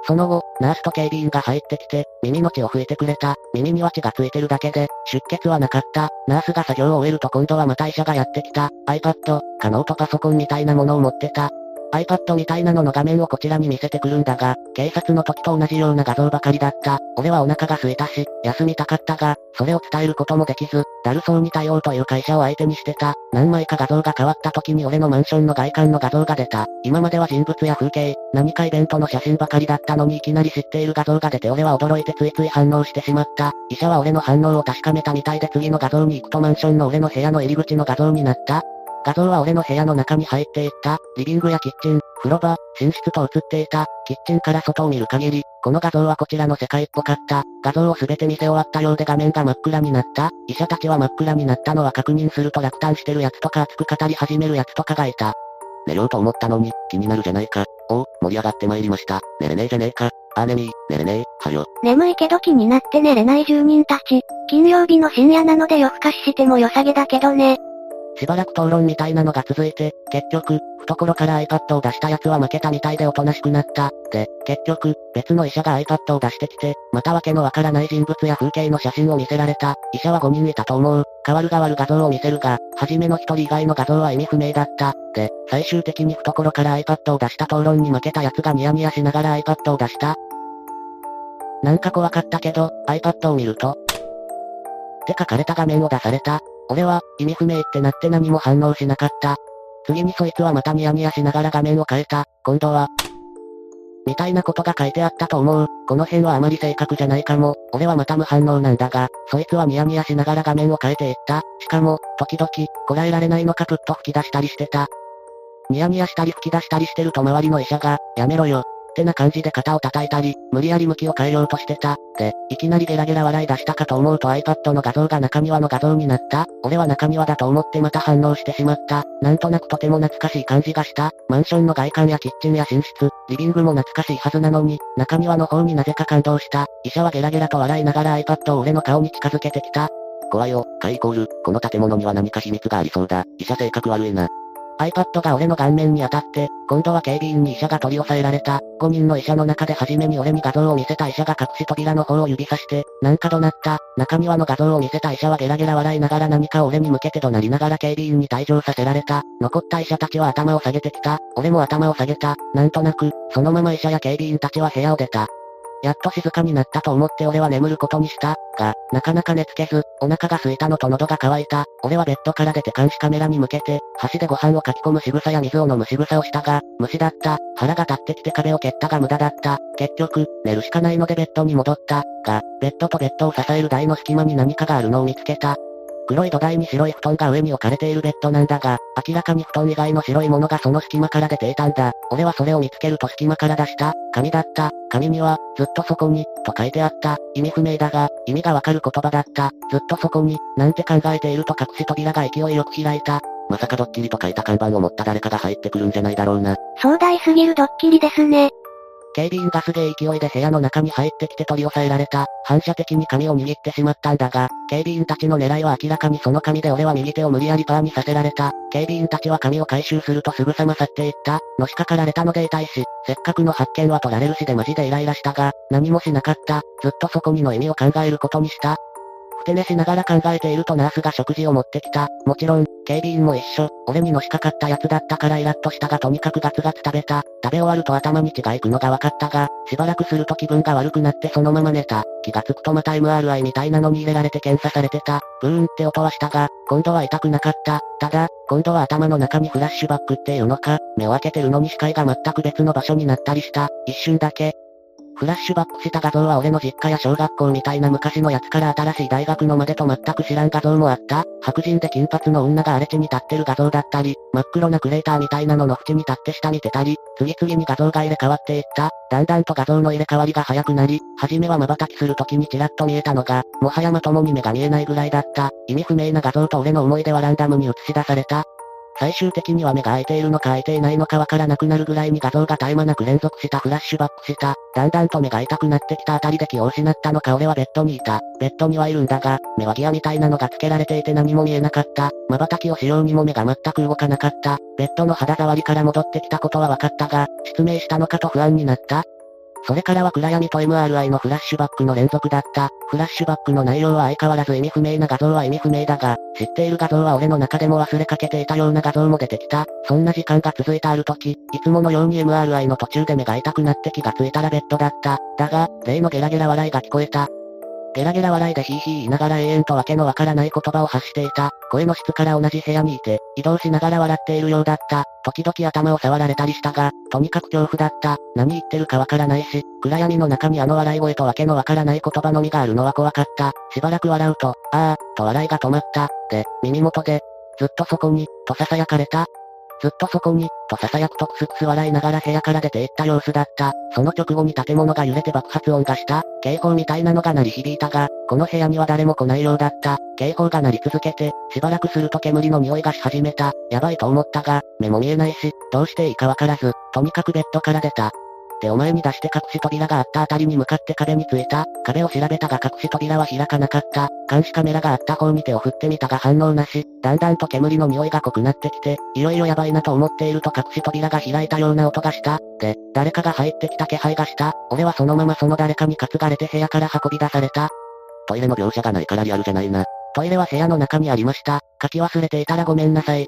[0.03, 3.35] その後、ナースと警備員が入ってきて、耳の血を拭いてくれた。
[3.53, 6.09] 耳には血がついてるだけで、出血はなかった。
[6.27, 8.69] ナースが作業を終えると今度はまた医者がやってきた。
[8.87, 11.49] iPad、カノートパソコンみたいなものを持ってた。
[11.93, 16.99] iPad みたいなのの画面をこちらに見せてくるんだが、警察の時と同じような画像ばかりだった。
[17.17, 23.13] 俺はお腹が空いたし、休みたかったが、それを伝えることもできず、だるそうに対応という会社を相手にしてた。
[23.31, 26.65] 何枚か画像が変わった時に俺のマンションの外観の画像が出た。
[26.83, 33.51] 今までは人物や風景、何かイベントの写真ばかりだったのにいきなり知っている画像が出て俺は驚いてついつい反応してしまった。
[33.69, 38.61] 医者は俺の反応を確かめたみたいで次の画像に行くとマンションの俺の部屋の入り口の画像になった。
[39.05, 40.97] 画像は俺の部屋の中に入っていった。
[41.17, 43.85] リビングやキッチン、風呂場、寝室と映っていた。
[44.05, 47.43] キッチンから外を見る限り、この画像はこちらの世界っぽかった。
[47.63, 50.29] 画像をすべて見せ終わったようで画面が真っ暗になった。
[50.47, 55.33] 医者たちは真っ暗になったのは確認すると落胆してる奴とか熱く語り始める奴とかがいた。
[55.87, 57.63] 寝ようと思ったのに、気になるじゃないか。
[57.89, 59.21] おう、盛り上がって参りました。
[59.39, 60.09] 寝れねえじゃねえか。
[60.35, 61.65] あーねみ、寝れねえ、はよ。
[61.83, 64.21] 眠いけど気になって寝れない住人たち。
[64.49, 67.57] 金曜日の深夜なので夜更かししても良さげだけどね。
[68.19, 73.91] しばらく討論みたいなのが続いて、結局、懐から iPad を出した奴は負けたみたいでおとなしくなった。
[74.11, 79.75] で、結局、別の医者が iPad を出してきて、またわけのわからない人物や風景の写真を見せられた。
[79.93, 81.03] 医者は5人いたと思う。
[81.25, 84.93] 変わる変わる画像を見せるが、初めの1人以外の画像は意味不明だった。
[85.13, 90.15] で、最終的に懐から iPad を出した討論に負けた奴がニヤニヤしながら iPad を出した。
[91.63, 93.75] なんか怖かったけど、iPad を見ると、っ
[95.05, 96.41] て書かれた画面を出された。
[96.69, 99.35] 俺は、意味不明ってなって何も反応しなかった。
[99.85, 102.25] 次にそいつはまたニヤニヤしながら画面を変えた。
[102.43, 102.87] 今度は、
[104.05, 105.67] みたいなことが書いてあったと思う。
[105.87, 107.55] この辺はあまり正確じゃないかも。
[107.73, 111.41] 俺はまた無反応なんだが、そいつはニヤニヤしながら画面を変えていった。
[111.59, 112.49] しかも、時々、
[112.87, 114.87] こらえられないのかプッと吹き出したりしてた。
[115.69, 121.95] ニヤニヤしたり吹き出したりしてると周りの医者が、やめろよ、ってな感じで肩を叩いたり、無理やり向きを変えようとしてた。
[122.17, 126.45] で、いきなりゲラゲラ笑い出したかと思うと iPad の画像が中庭の画像になった。
[126.63, 129.03] 俺は中庭だと思ってまた反応してしまった。
[129.21, 131.11] なんとなくとても懐かしい感じがした。
[131.27, 136.65] マンションの外観やキッチンや寝室、リビングも懐かしいはずなのに、中庭の方になぜか感動した。
[136.83, 139.89] 医者はゲラゲラと笑いながら iPad を俺の顔に近づけてきた。
[140.31, 143.23] 怖いよ、カイコール、この建物には何か秘密がありそうだ。
[143.39, 144.27] 医者性格悪いな。
[144.79, 148.61] iPad が俺の顔面に当たって、今度は警備員に医者が取り押さえられた。
[148.81, 153.77] 5人の医者の中で初めに俺に画像を見せた医者が隠し扉の方を指さして、なんか怒鳴った。
[153.97, 159.23] 中庭の画像を見せた医者はゲラゲラ笑いながら何かを俺に向けて怒鳴りながら警備員に退場させられた。
[159.41, 161.19] 残った医者たちは頭を下げてきた。
[161.35, 162.35] 俺も頭を下げた。
[162.53, 165.27] なんとなく、そのまま医者や警備員たちは部屋を出た。
[165.83, 168.35] やっと静かになったと思って俺は眠ることにした。
[168.57, 171.65] が、なかなか寝つけず、お腹が空いたのと喉が渇いた。
[171.83, 177.37] 俺はベッドから出て監視カメラに向けて、箸でご飯をかき込む仕草や水を飲む仕草をしたが、虫だった。
[177.55, 179.57] 腹が立ってきて壁を蹴ったが無駄だった。
[179.77, 182.03] 結局、寝るしかないのでベッドに戻った。
[182.25, 185.55] が、ベッドとベッドを支える台の隙間に何かがあるのを見つけた。
[186.09, 191.93] 黒い土台に白い布団が上に置かれているベッドなんだが、明らかに布団以外の白いものがその隙間から出ていたんだ。
[192.11, 193.93] 俺はそれを見つけると隙間から出した。
[194.13, 194.71] 紙だった。
[194.89, 197.17] 紙には、ずっとそこに、と書いてあった。
[197.35, 199.51] 意味不明だが、意味がわかる言葉だった。
[199.71, 203.21] ずっとそこに、なんて考えていると隠し扉が勢いよく開いた。
[203.49, 206.55] まさかドッキリと書いた看板を持った誰かが入ってくるんじゃないだろうな。
[206.81, 208.49] 壮大すぎるドッキリですね。
[209.15, 212.25] 警備員がすげえ勢いで部屋の中に入ってきて取り押さえられた。
[212.45, 218.51] 反射的に髪を握ってしまったんだが、警備員たちの狙いは明らかにその髪で俺は右手を無理やりパーにさせられた。
[218.71, 221.39] 警備員たちは髪を回収するとすぐさま去っていった。
[221.59, 226.61] のしかかられたので痛いし、せっかくの発見は取られるしでマジでイライラしたが、何もしなかった。
[226.81, 228.77] ずっとそこにの意味を考えることにした。
[229.49, 232.07] て寝しながら考えているとナースが食事を持ってきた。
[232.25, 233.69] もちろん、警備員も一緒。
[233.87, 237.23] 俺にのしかかったやつだったからイラッとしたがとにかくガツガツ食べた。
[237.43, 242.03] 食べ終わると頭に血が行くのが分かったが、しばらくすると気分が悪くなってそのまま寝た。
[242.23, 245.21] 気がつくとまた MRI みたいなのに入れられて検査されてた。
[245.41, 247.81] ブーンって音はしたが、今度は痛くなかった。
[247.99, 253.69] ただ、今度は頭の中にフラッシュバックっていうのか、目を開けてるのに視界が全く別の場所になったりした。
[253.85, 254.53] 一瞬だけ、
[255.19, 261.25] フラッシュバックした画像は俺の実家や小学校みたいな昔のやつから新しい大学のまでと全く知らん画像もあった。
[261.41, 268.91] 白人で金髪の女が荒れ地に立ってる画像だったり、真っ黒なクレーターみたいなのの縁に立って下見てたり、次々に画像が入れ替わっていった。
[269.11, 275.49] だんだんと画像の入れ替わりが早くなり、初めは瞬きする時にちらっと見えたのが、もはやまともに目が見えないぐらいだった。
[275.67, 278.45] 意味不明な画像と俺の思い出はランダムに映し出された。
[278.99, 284.55] 最終的には目が開いているのか開いていないのかわからなくなるぐらいに画像が絶え間なく連続したフラッシュバックした。
[284.75, 288.19] だんだんと目が痛くなってきたあたりで気を失ったのか俺はベッドにいた。
[288.41, 292.11] ベッドにはいるんだが、目はギアみたいなのがつけられていて何も見えなかった。
[292.27, 294.57] 瞬きをしようにも目が全く動かなかった。
[294.77, 299.05] ベッドの肌触りから戻ってきたことは分かったが、失明したのかと不安になった。
[299.63, 302.69] それからは暗闇と MRI のフラッシュバックの連続だった。
[302.89, 309.65] フラッシュバックの内容は相変わらず意味不明な画像は意味不明だが、知っている画像は俺の中でも忘れかけていたような画像も出てきた。
[309.85, 315.17] そんな時間が続いたある時、いつものように MRI の途中で目が痛くなって気がついたらベッドだった。
[315.37, 317.27] だが、例のゲラゲラ笑いが聞こえた。
[317.95, 321.51] ゲラゲラ笑いでヒーヒー言いながら永遠とわけのわからない言葉を発していた。
[321.71, 325.05] 声の質から同じ部屋にいて、移動しながら笑っているようだった。
[325.23, 328.17] 時々頭を触られたりしたが、とにかく恐怖だった。
[328.35, 333.53] 何言ってるかわからないし、暗闇の中にあの笑い声とわけのわからない言葉のみがあるのは怖かった。
[333.73, 336.09] しばらく笑うと、あー、と笑いが止まった。
[336.29, 337.21] で、耳元で、
[337.59, 339.25] ずっとそこに、と囁かれた。
[339.81, 343.71] ずっとそこに、と囁くとくすくす笑いながら部屋から出て行った様子だった。
[343.95, 346.23] その直後に建物が揺れて爆発音がした。
[346.41, 349.97] 警報みたいなのが鳴り響いたが、この部屋には誰も来ないようだった。
[350.17, 353.53] 警報が鳴り続けて、しばらくすると煙の匂いがし始めた。
[353.71, 358.11] やばいと思ったが、目も見えないし、どうしていいかわからず、とにかくベッドから出た。
[358.59, 361.65] ってお前に出して隠し扉があったあたりに向かって壁についた。
[361.85, 364.09] 壁を調べたが隠し扉は開かなかった。
[364.29, 366.85] 監視カメラがあった方に手を振ってみたが反応なし。
[367.01, 372.39] だんだんと煙の匂いが濃くなってきて、いよいよやばいなと思っていると隠し扉が開いたような音がした。
[372.59, 374.53] で、誰かが入ってきた気配がした。
[374.71, 377.69] 俺はそのままその誰かに担がれて部屋から運び出された。
[378.27, 379.85] トイレの描写がないからリアルじゃないな。
[380.13, 381.61] トイレは部屋の中にありました。
[381.81, 383.25] 書き忘れていたらごめんなさい。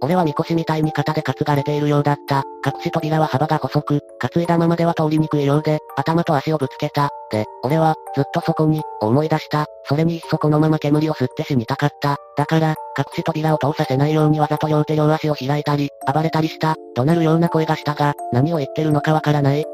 [0.00, 2.44] 俺はみこしみたいに肩で担がれているようだった。
[2.64, 7.10] 隠し扉は幅が細く、担いだままでは通りにくいようで、頭と足をぶつけた。
[7.30, 9.66] で、俺は、ずっとそこに、思い出した。
[9.84, 12.16] それにいっそこのまま煙を吸って死にたかった。
[12.36, 16.76] だから、隠し扉を通させないようにわざと両手両足を開いたり、暴れたりした。
[16.94, 19.64] となるような声がしたが、何を言ってるのかわからない。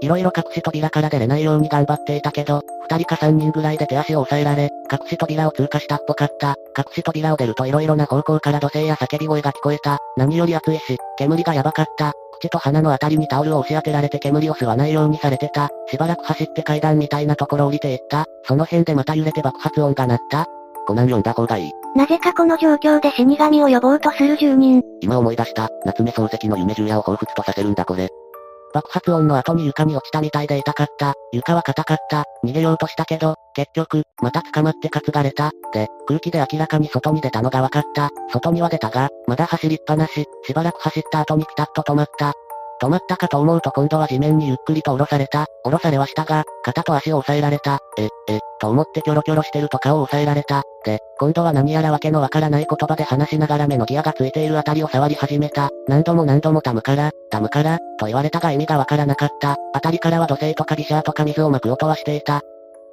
[0.00, 6.54] いろいろ隠し扉から出れないように頑張っていたけど、二人か三人ぐらいで手足を押さえられ、隠し扉を通過したっぽかった。
[6.76, 9.98] 隠し扉を出るといろいろな方向から土星や叫び声が聞こえた。
[10.16, 12.12] 何より暑いし、煙がやばかった。
[12.38, 15.68] 口と鼻のあたりにタオルを押し当てられて煙を吸わないようにされてた。
[15.90, 18.26] しばらく走って階段みたいなところ降りていった。
[18.44, 20.46] その辺でまた揺れて爆発音が鳴った。
[20.86, 21.70] コナン読んだ方がいい。
[21.96, 24.82] なぜかこの状況で死神を呼ぼうとする住人。
[25.00, 28.08] 今思い出した、夏目漱石の夢十夜を彷彿とさせるんだこれ。
[28.74, 31.14] 爆発音の後に床に落ちたみたいで痛かった。
[31.32, 32.24] 床は硬かった。
[32.44, 35.50] 逃げようとしたけど、結局、また捕まって担がれた。
[35.72, 38.10] で、空気で明らかに外に出たのが分かった。
[38.32, 42.32] 外には出たが、まだ走りっぱなし、しばらく走った後にピタッと止まった。
[42.80, 45.46] 止まったかと思うと今度は地面にゆっくりと下ろされた。
[45.64, 47.80] 下ろされはしたが、肩と足を押さえられた。
[47.98, 50.62] え、え、と思ってキョロキョロしてると顔を押さえられた。
[50.84, 55.70] で、今度は何やらわけのわからない言葉で話しながら目のギアがついているあたりを触り始めた。
[55.88, 59.56] 何度も何度もタムから、タムから、と言われたが意味がわからなかった。
[59.72, 62.42] あたりからは土星とかビシャーとか水をまく音はしていた。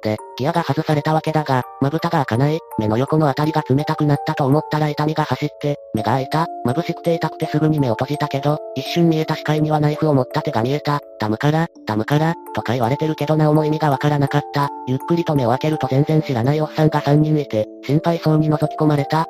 [0.00, 14.68] て、ギアが外されたわけだが、まぶたが開かない、目の横のあたりが冷たくなったと思ったら痛みが走って、目が開いた、眩しくて痛くてすぐに目を閉じたけど、一瞬見えた視界にはナイフを持った手が見えた、ダムから、ダムから、とか言われてるけどなおも意味がわからなかった。
[14.86, 19.26] ゆっくりと目を開けると全然知らないおっさんが3人いて、心配そうに覗き込まれた。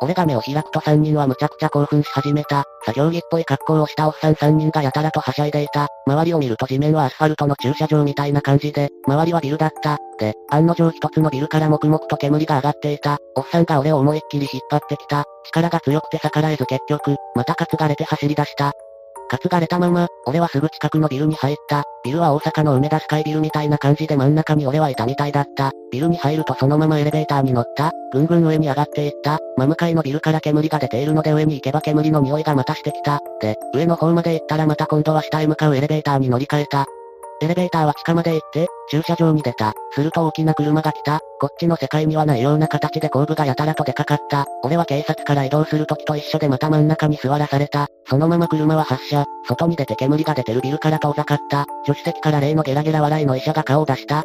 [0.00, 2.64] 俺が目を開くと3人はむちゃくちゃ興奮し始めた。
[2.84, 5.88] 作業着っぽい格好をしたおっさん3人がやたらとはしゃいでいた。
[6.06, 9.98] 周りを見ると地面はアスファルトの駐車場みたいな感じで、周りはビルだった。
[10.18, 13.18] で、案の定一つのビルから黙々と煙が上がっていた。
[13.36, 15.24] おっさんが俺を思いっきり引っ張ってきた。
[15.46, 18.72] 力が強くて逆らえず結局、また担がれて走り出した。
[19.30, 21.84] 担がれたまま、俺はすぐ近くのビルに入った。
[22.04, 25.72] ビルは大阪の梅田スカイビルみたいな感じで真ん中に俺はいたみたいだった。
[25.90, 27.92] ビルに入るとそのままエレベーターに乗った。
[28.12, 29.38] ぐんぐん上に上がっていった。
[29.56, 33.20] 真向かいのビルから煙が出ているので上に行けば煙の匂いがまたしてきた。
[33.40, 36.86] で、上の方まで行ったらまた今度は下へ向かうエレベーターに乗り換えた。
[37.40, 39.72] エレベーターは地下まで行って、駐車場に出た。
[39.92, 41.20] すると大きな車が来た。
[41.44, 44.46] こっちの世界にはないような形で後部がやたらとでかかった。
[44.62, 47.88] 俺は警察から移動する時と一緒でまた真ん中に座らされた。
[48.08, 49.26] そのまま車は発車。
[49.46, 51.66] 外に出て煙が出てるビルから遠ざかった。
[51.84, 54.22] 助手席から例のゲラゲラ笑いの医者が顔を出した。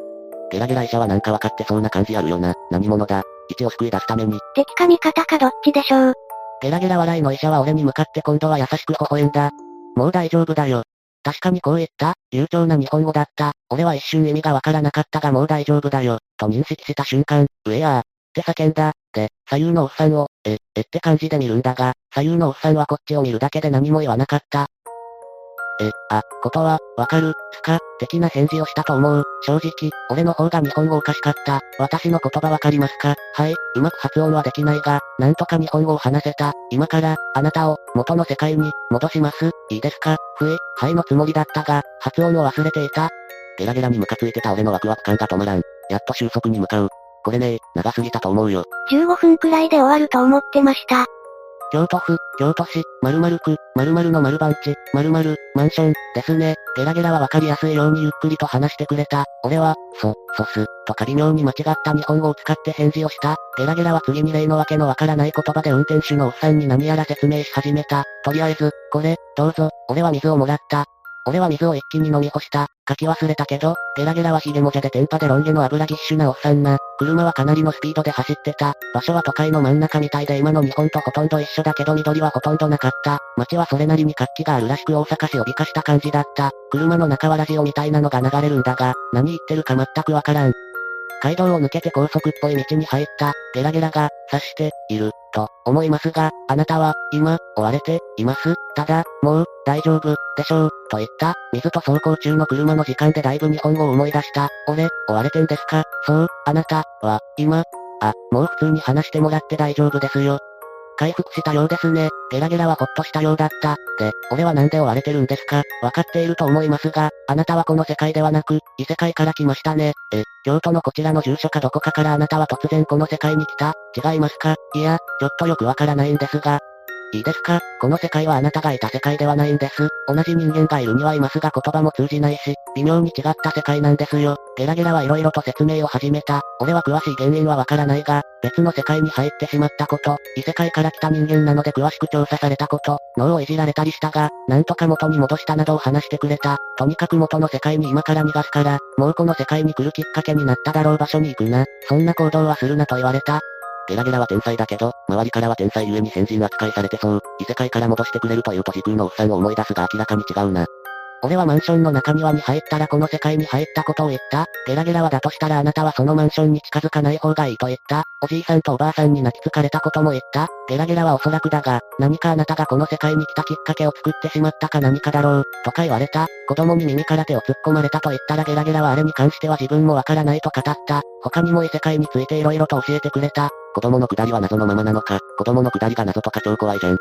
[0.50, 2.54] ゲラゲラ医者はなんか分かってそうな感じあるよな。
[2.72, 3.24] 何者だ。
[3.50, 4.40] 一応救い出すために。
[4.56, 6.14] 敵か味方かどっちでしょう。
[6.62, 9.50] ゲラゲラ笑いの医者は俺に向かって今度は優しく微笑んだ。
[9.98, 10.84] もう大丈夫だよ。
[11.24, 13.52] 確かにこう言った、流暢な日本語だった。
[13.70, 18.04] 俺は一瞬意味がわからなかったがもう大丈夫だよ、と認識した瞬間、ウェアーっ
[18.34, 18.94] て叫んだ。
[19.12, 24.68] で、左右のおっさんを、え、えって感じで見るんだが、左右のおっさんはこっちを見るだけで何も言わなかった。
[25.82, 29.24] え、あ、ことは、わかる、すか、的な返事をしたと思う。
[29.44, 31.62] 正直、俺の方が日本語おかしかった。
[31.80, 33.16] 私の言葉わかりますか？
[33.36, 36.54] はい、うまく発音はできないが、なんとか日本語を話せた。
[36.70, 39.52] 今から、あなたを、元の世界に、戻します。
[39.70, 40.18] いいですか？
[40.38, 43.10] ふえ、はいのつもりだったが、発音を忘れていた。
[43.58, 45.62] ゲラゲラにムカついてた俺のワクワク感が止まらん。
[45.90, 46.90] やっと収束に向かう。
[47.24, 48.64] これね長すぎたと思うよ。
[48.92, 51.06] 15分くらいで終わると思ってました。
[51.72, 56.56] 京都府、京都市、〇〇区、〇〇の〇番地、〇〇、マンション、ですね。
[56.76, 59.26] ゲラゲラはわかりやすいようにゆっくりと話してくれた。
[59.44, 63.36] 俺は、そ、そす、とか微妙に間違った日本語を使って返事をした。
[63.56, 68.04] ゲラゲラは次に例のわけのわからない言葉で運転手のおっさんに何やら説明し始めた。
[68.26, 70.86] とりあえず、これ、どうぞ、俺は水をもらった。
[71.28, 72.66] 俺は水を一気に飲み干した。
[72.90, 76.80] 書き忘れたけど、ゲラゲラはヒゲもじゃでテンパでロン毛の油ぎっしゅなおっさんな。
[76.98, 78.74] 車はかなりのスピードで走ってた。
[78.94, 83.20] 場所は都会の真ん中みたいで今の日本とほとんど一緒だけど緑はほとんどなかった。
[83.38, 86.52] 街はそれなりに活気があるらしく大阪市を美化した感じだった。
[86.72, 90.54] 車の中はラジオみたいなのが流れるんだが、何言ってるか全くわからん。
[91.22, 105.84] 街道を抜けて高速っぽい道に入った、ゲラゲラが、刺して、いる、と、思いますが、あなたは、今、追われて、います、ただ、もう、大丈夫、でしょう、と言った、水と走行中の車の時間でだいぶ日本語を思い出した、俺、追われてんですか？
[106.06, 107.64] そう、あなた、は、今、
[108.02, 110.40] あ、もう普通に話してもらって大丈夫ですよ、
[111.00, 112.10] 回復したようですね。
[112.30, 113.78] ゲラゲラはほっとしたようだった。
[113.98, 115.64] で、俺はなんで追われてるんですか？
[115.82, 119.94] わかっていると思いますが、あなたはこの世界ではなく、異世界から来ましたね。
[120.12, 123.74] え、京都のこちらの住所かどこかからあなたは突然この世界に来た？
[124.12, 124.56] 違いますか？
[124.76, 126.60] いや、ちょっとよくわからないんですが、
[127.12, 127.60] いいですか？
[127.82, 129.90] この世界はあなたがいた世界ではないんです。
[130.08, 134.38] 同じ人間がいるにはいますが言葉も通じないし、微妙に違った世界なんですよ。
[134.58, 136.42] ゲラゲラは色々と説明を始めた。
[136.60, 146.58] 俺は詳しい原因はわからないが、別の世界に入ってしまったこと、異世界から来た人間なので詳しく調査されたこと、脳をいじられたりしたが、なんとか元に戻したなどを話してくれた。
[146.78, 151.66] とにかく元の世界に今から逃がすから、もうこの世界に来るきっかけになっただろう場所に行くな。
[151.88, 153.42] そんな行動はするなと言われた。
[153.90, 157.22] ゲラゲラは天才だけど、周りからは天才ゆえに変人扱いされてそう。
[157.40, 160.68] 異世界から戻してくれるというと時空のおっさんを思い出すが明らかに違うな。
[161.22, 164.46] 俺はマンションの中庭に入ったらこの世界に入ったことを言った。
[164.66, 168.06] ゲラゲラはだとしたらあなたはそのマンションに近づかない方がいいと言った。
[168.22, 170.48] おじいさんとおばあさんに泣きつかれたことも言った。
[170.68, 176.28] ゲラゲラはおそらくだが、何かあなたがこの世界に来たきっかけを作ってしまったか何かだろう、とか言われた。
[176.48, 181.02] 子供に耳から手を突っ込まれたと言ったらゲラゲラはあれに関しては自分もわからないと語った。
[181.22, 183.50] 他にも異世界について色々と教えてくれた。
[183.74, 186.98] 子供のくだりは謎のままなのか、子供のくだりが謎とか超怖いじゃん。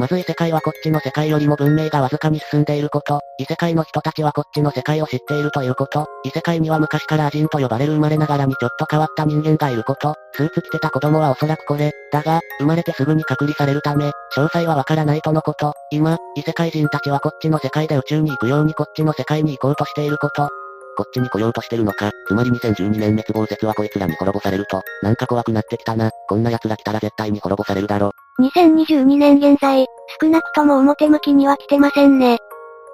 [0.00, 14.06] まず異世界はこっちの世界よりも文明がわずかに進んでいること、異世界の人たちはこっちの世界を知っているということ、異世界には昔からアジンと呼ばれる生まれながらにちょっと変わった人間がいること、スーツ着てた子供はおそらくこれ、だが、生まれてすぐに隔離されるため、
[14.36, 20.48] 詳細はわからないとのこと、今、異世界人たちはこっちの世界で宇宙に行くようにこっちの世界に行こうとしていること、
[20.96, 22.12] こっちに来ようとしてるのか。
[22.28, 26.10] つまり2012年滅亡説はこいつらに滅ぼされると、なんか怖くなってきたな。
[26.28, 28.12] こんな奴ら来たら絶対に滅ぼされるだろ。
[28.40, 29.86] 2022年現在、
[30.20, 32.38] 少なくとも表向きには来てませんね。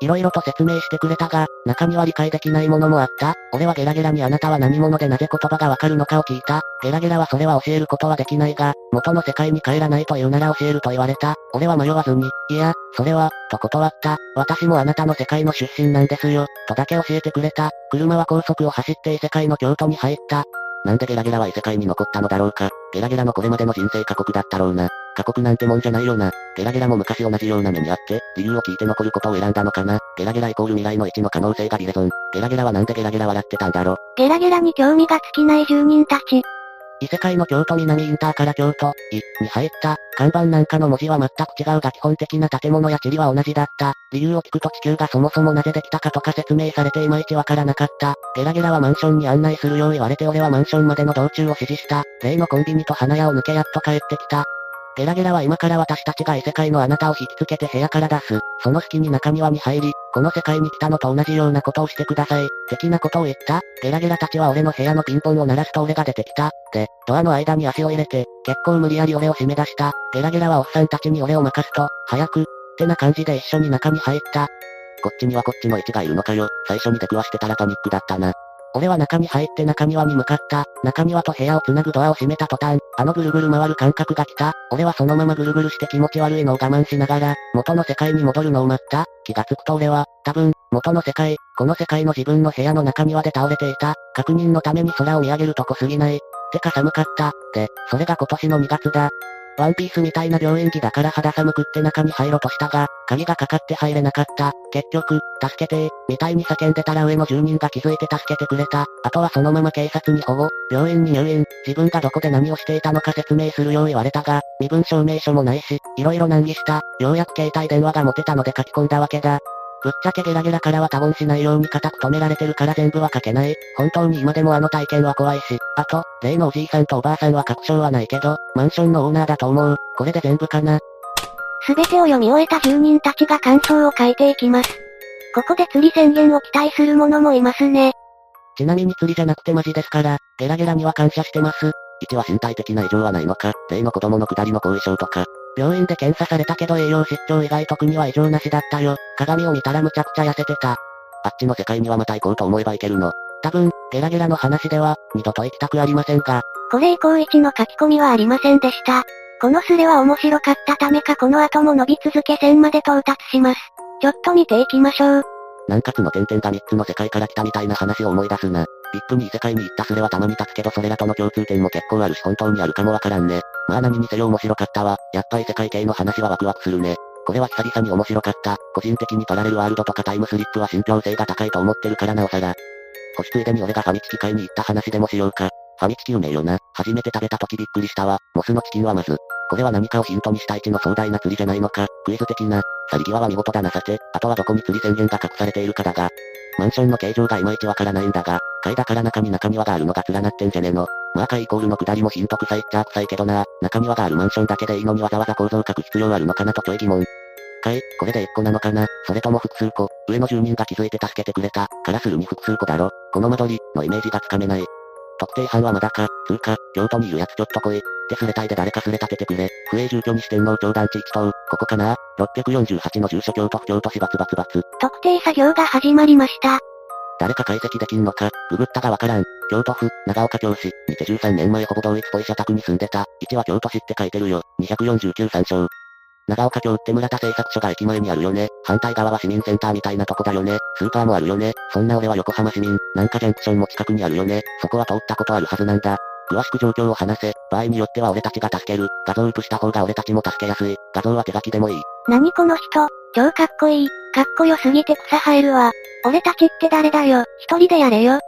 [0.01, 3.35] 色々と説明してくれたが、中には理解できないものもあった。
[3.53, 6.63] 俺はゲラゲラにあなたは何者でなぜ言葉がわかるのかを聞いた。
[6.83, 11.35] ゲラゲラはそれは教えることはできないが、元の世界に帰らないというなら教えると言われた。
[11.53, 14.17] 俺は迷わずに、いや、それは、と断った。
[14.37, 17.71] 私もあなたの世界の出身なんですよ、とだけ教えてくれた。
[17.91, 20.45] 車は高速を走って異世界の京都に入った。
[20.87, 22.71] なんでゲラゲラは異世界に残ったのだろうか。
[22.95, 24.89] ゲラゲラのこれまでの人生過酷だったろうな。
[25.17, 26.31] 過酷なんてもんじゃないよな。
[26.57, 29.99] ゲラゲラも昔同じような目にあって、理由を聞いて残ることを選んだのかな。
[30.17, 32.11] ゲラゲライコール未来の1の可能性がビレゾン。
[32.33, 33.97] ゲラゲラはなんでゲラゲラ笑ってたんだろ。
[34.17, 36.43] ゲラゲラに興味が尽きない住人たち。
[37.05, 43.93] 異世界の京都南インターから京都、い、に入った、看板なんかの文字は全く違うが基本的な建物や地理は同じだった。
[44.11, 48.15] 理由を聞くと地球がそもそもなぜできたかとか説明されていまいちわからなかった。
[48.35, 52.05] ゲラゲラはマンションに案内するよう言われて俺はマンションまでの道中を指示した。
[52.23, 54.45] 例のコンビニと花屋を抜けやっと帰ってきた。
[54.97, 58.41] ゲラゲラは今から私たちが異世界のあなたを引きつけて部屋から出す。
[58.63, 62.49] その隙に中庭に入り、この世界に来たのと同じようなことをしてください。
[62.69, 63.61] 的なことを言った。
[63.83, 66.53] ゲラゲラたちは俺の部屋のピンポンを鳴らすと俺が出てきた。
[66.73, 69.93] で、ドアの間に足を入れて、結構無理やり俺を締め出した。
[70.13, 72.45] ゲラゲラはおっさんたちに俺を任すと、早く、っ
[72.79, 74.47] てな感じで一緒に中に入った。
[75.03, 76.49] こっちにはこっちの位置がいるのかよ。
[76.69, 78.33] 最初に出くわしてたらパニックだったな。
[78.77, 80.65] 俺は中に入って中庭に向かった。
[80.83, 84.53] 中庭と部屋をつなぐドアを閉めた途端、あのぐるぐる回る感覚が来た。
[84.73, 89.07] 俺はそのままぐるぐるして気持ち悪いのを我慢しながら、元の世界に戻るのを待った。
[89.25, 93.95] 気がつくと俺は、多分、元の世界、この世界の自分の部屋の中庭で倒れていた。
[94.13, 96.19] 確認のために空を見上げるとこすぎない。
[96.53, 97.33] てか寒かった。
[97.55, 99.11] で、それが今年の2月だ。
[99.57, 104.53] ワンピースみたいな病院着だから肌寒くって中に入ろうとしたが、鍵がかかって入れなかった。
[104.73, 108.87] 結局、助けてーみたいに叫んでたら上の住人が気づいて助けてくれた。
[109.05, 116.81] あとはそのまま警察に保護、病院に入院、自分がどこで何をしていたのか説明するよう言われたが、身分証明書もないし、色々難儀した。
[117.01, 119.39] ようやく携帯電話が持てたので書き込んだわけだ。
[119.85, 123.55] ぶっちゃけゲラゲラからは多言しないように固く止められてるから全部は書けない。
[123.77, 125.59] 本当に今でもあの体験は怖いし。
[125.77, 129.77] あと、例のおじいさんとおばあさんは確証はないけど、マンションのオーナーだと思う。
[129.99, 130.79] これで全部かな。
[131.67, 134.71] すべてを読み終えた住人たちが感想を書いていきます。
[135.35, 137.93] ここで釣り宣言を期待する者もいますね。
[138.57, 141.73] ちなみに釣りじゃなくてマジですから、ゲラゲラには感謝してます。
[142.11, 148.97] 1は身体的な異常はないのか、例の子供の下りの後遺症とか、病院で検査されたけど栄養失調以外特には異常なしだったよ。
[149.17, 150.77] 鏡を見たらむちゃくちゃ痩せてた。
[151.25, 153.13] あっちの世界にはまた行こうと思えば行けるの。
[153.43, 156.43] 多分、ゲラゲラの話では、二度と行きたくありませんが。
[156.71, 159.05] これ以降1の書き込みはありませんでした。
[159.41, 163.61] このスレは面白かったためかこの後も伸び続け線まで到達します。
[164.01, 165.23] ちょっと見ていきましょう。
[165.69, 168.65] 南葛の点々が3つの世界から来たみたいな話を思い出すな。
[168.95, 173.41] 一夫に異世界に行ったスレはたまに立つけどそれらとの共通点も結構あるし本当にあるかもわからんね。
[173.69, 174.97] まあ何にせよ面白かったわ。
[175.13, 176.97] やっぱ異世界系の話はワクワクするね。
[177.27, 178.57] これは久々に面白かった。
[178.75, 182.55] 個人的にパラレルワールドとかタイムスリップは信憑性が高いと思ってるからなおさら。
[183.17, 185.49] 星ついでに俺がファミチキ会に行った話でもしようか。
[185.79, 186.59] ファミチキうめえよな。
[186.75, 188.19] 初めて食べた時びっくりしたわ。
[188.35, 189.17] モスのチキンはまず。
[189.51, 191.87] これは何かをヒントにした一の壮大な釣りじゃないのか。
[192.05, 192.63] クイズ的な。
[192.91, 196.09] 去り際は見事だなさて、あとはどこに釣り宣言が隠されているかだが。
[196.59, 200.87] マンションの形状がいまいちわからないんだが、階だから中に中庭があるのが連なってんじゃねの。
[201.15, 203.45] まあ階イコールの下りもヒント臭いっちゃ臭いけどな。
[203.63, 207.05] 中庭があるマンションだけでいいのにわざわざ構造を書く必要あるのかなとちょい疑問。
[207.63, 211.69] 階、これで1個なのかなそれとも複数個上の住人が気づいて助けてくれた。
[211.85, 212.91] からするに複数個だろ。
[213.13, 214.65] この間取り、のイメージがつかめない。
[215.19, 217.79] 特定班はまだか、つうか、京都にいるやつちょっと来い。
[217.79, 219.49] ってすれたいで誰かすれ立ててくれ。
[219.71, 224.63] 不営住居に四天王町団地一棟、ここかな ?648 の住所京都府京都市バツバツバツ。
[224.81, 226.59] 特定作業が始まりました。
[227.25, 229.25] 誰か解析できんのか、ググったがわからん。
[229.49, 233.07] 京都府、長岡京市、にて13年前ほぼ同一っぽい社宅に住んでた。
[233.31, 234.43] 1は京都市って書いてるよ。
[234.61, 235.67] 249参照。
[236.29, 238.49] 長岡京って村田製作所が駅前にあるよね。
[238.65, 240.59] 反対側は市民センターみたいなとこだよね。
[240.77, 241.53] スーパーもあるよね。
[241.73, 242.77] そんな俺は横浜市民。
[242.95, 244.43] なんかジャンクションも近くにあるよね。
[244.61, 245.97] そこは通ったことあるはずなんだ。
[246.31, 247.33] 詳しく状況を話せ。
[247.51, 248.89] 場合によっては俺たちが助ける。
[249.07, 250.77] 画像ウープした方が俺たちも助けやすい。
[250.95, 251.83] 画像は手書きでもいい。
[252.07, 253.89] 何この人、超かっこいい。
[254.15, 255.73] かっこよすぎて草生えるわ。
[256.05, 257.25] 俺たちって誰だよ？
[257.39, 258.21] 一人でやれよ。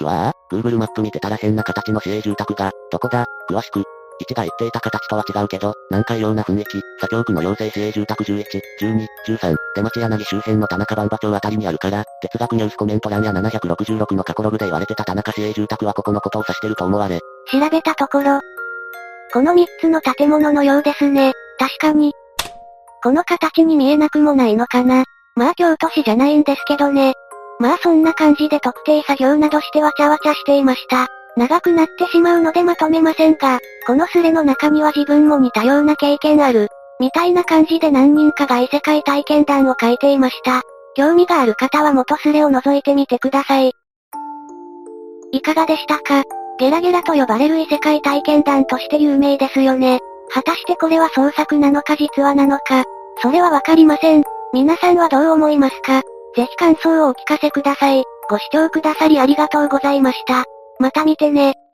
[0.00, 3.82] うわぁ、Google マップ見てたら変な形の市営住宅が、どこだ詳しく。
[4.18, 8.44] 1が言っていた形とは違うけど、難解ような雰囲気、左京区の妖精市営住宅11、
[8.80, 17.20] 12、13、出町柳周辺の田中番場町あたりにあるから、哲学ニュースコメント欄や766の過去ログで言われてた田中市営住宅はここのことを指してると思われ。
[17.50, 18.40] 調べたところ、
[19.32, 21.32] この3つの建物のようですね。
[21.58, 22.14] 確かに。
[23.02, 25.04] この形に見えなくもないのかな。
[25.36, 27.12] まあ京都市じゃないんですけどね。
[27.60, 31.08] まあそんな感じで特定作業などしてわちゃわちゃしていました。
[31.36, 36.68] 長くなってしまうのでまとめませんが、このスレの中には自分も似たような経験ある、
[36.98, 40.62] みたいな感じで何人かが異世界体験談を書いていました。
[40.96, 43.72] 興味がある方は元スレを覗いてみてください。
[45.32, 46.22] いかがでしたか？
[46.58, 50.00] ゲラゲラと呼ばれる異世界体験談として有名ですよね。
[50.32, 52.84] 果たしてこれは創作なのか実話なのか、
[53.20, 54.24] それはわかりません。
[54.52, 56.02] 皆さんはどう思いますか？
[56.34, 58.04] ぜひ感想をお聞かせください。
[58.30, 60.44] ご視聴くださりありがとうございました。
[60.78, 61.56] また見てね。